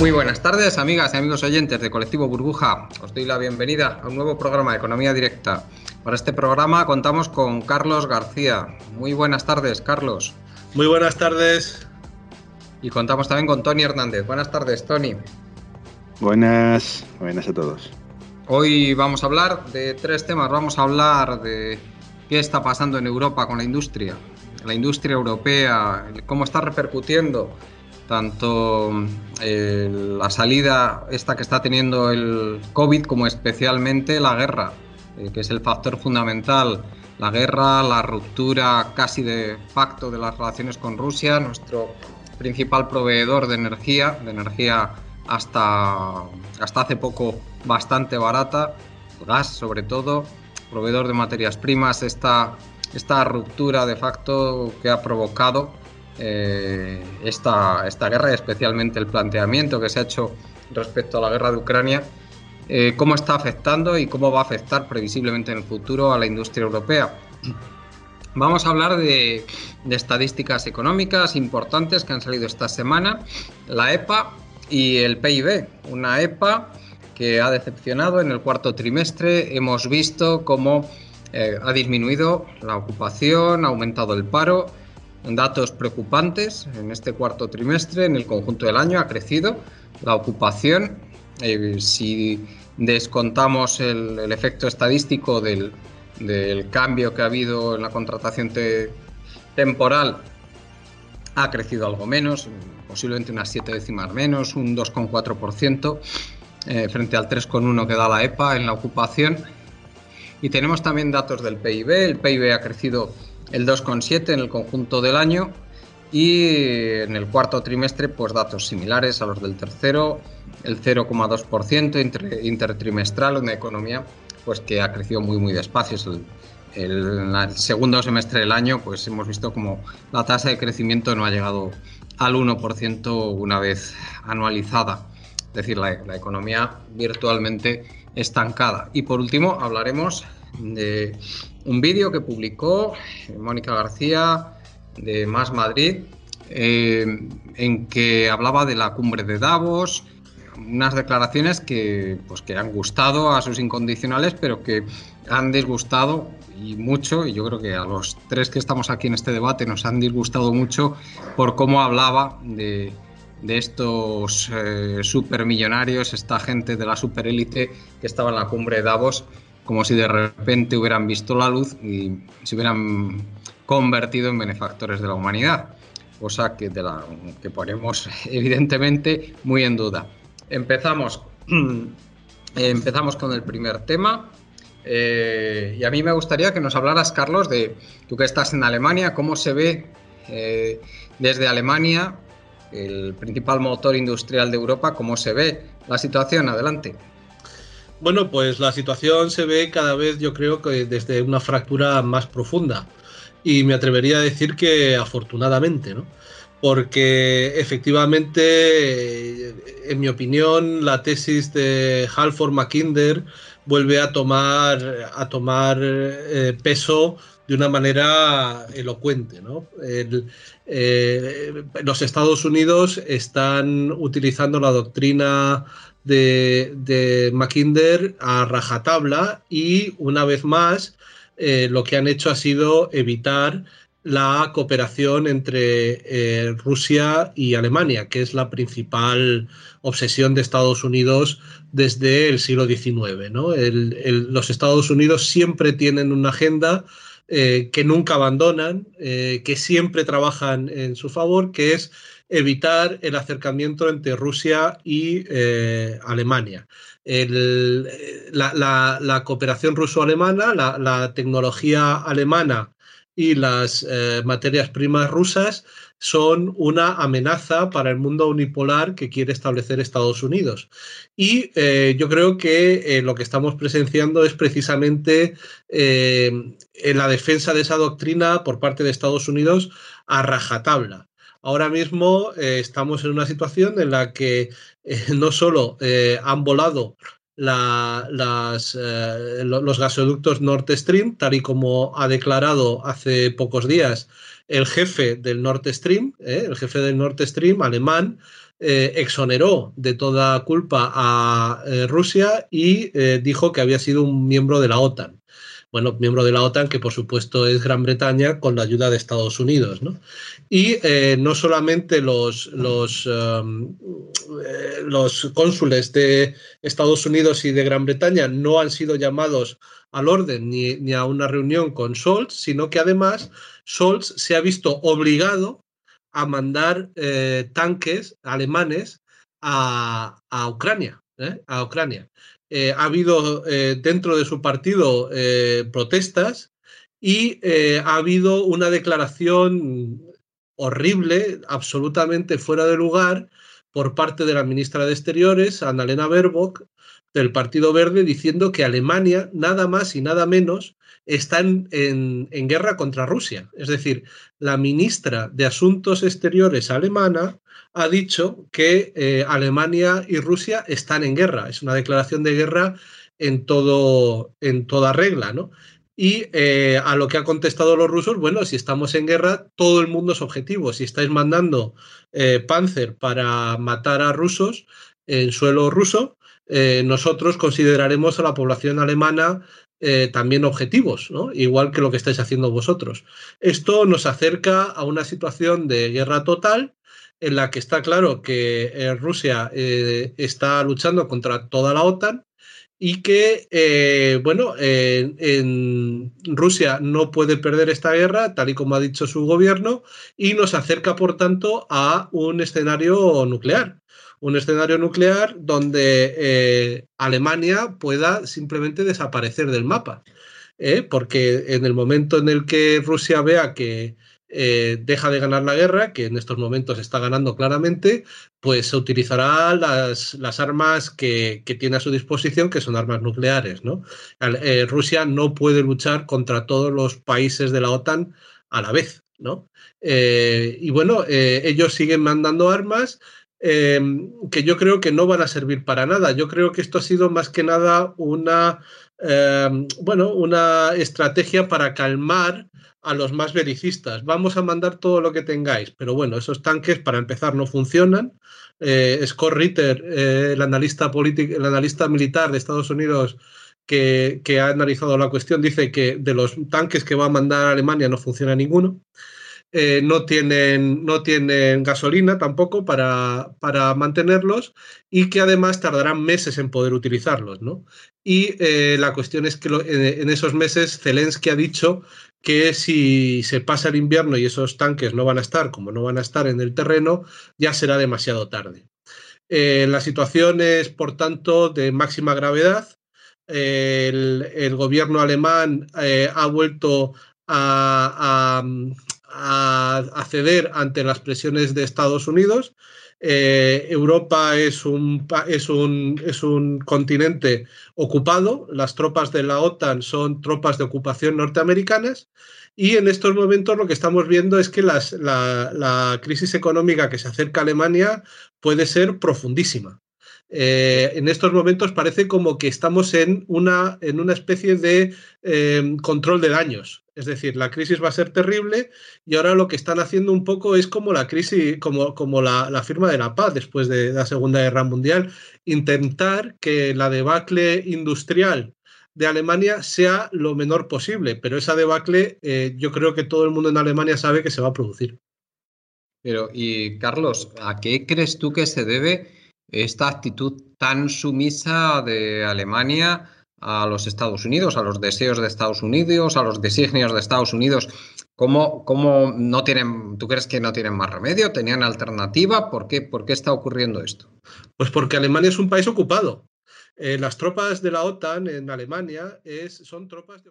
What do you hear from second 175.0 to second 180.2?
de la humanidad, cosa que, ponemos evidentemente muy en duda.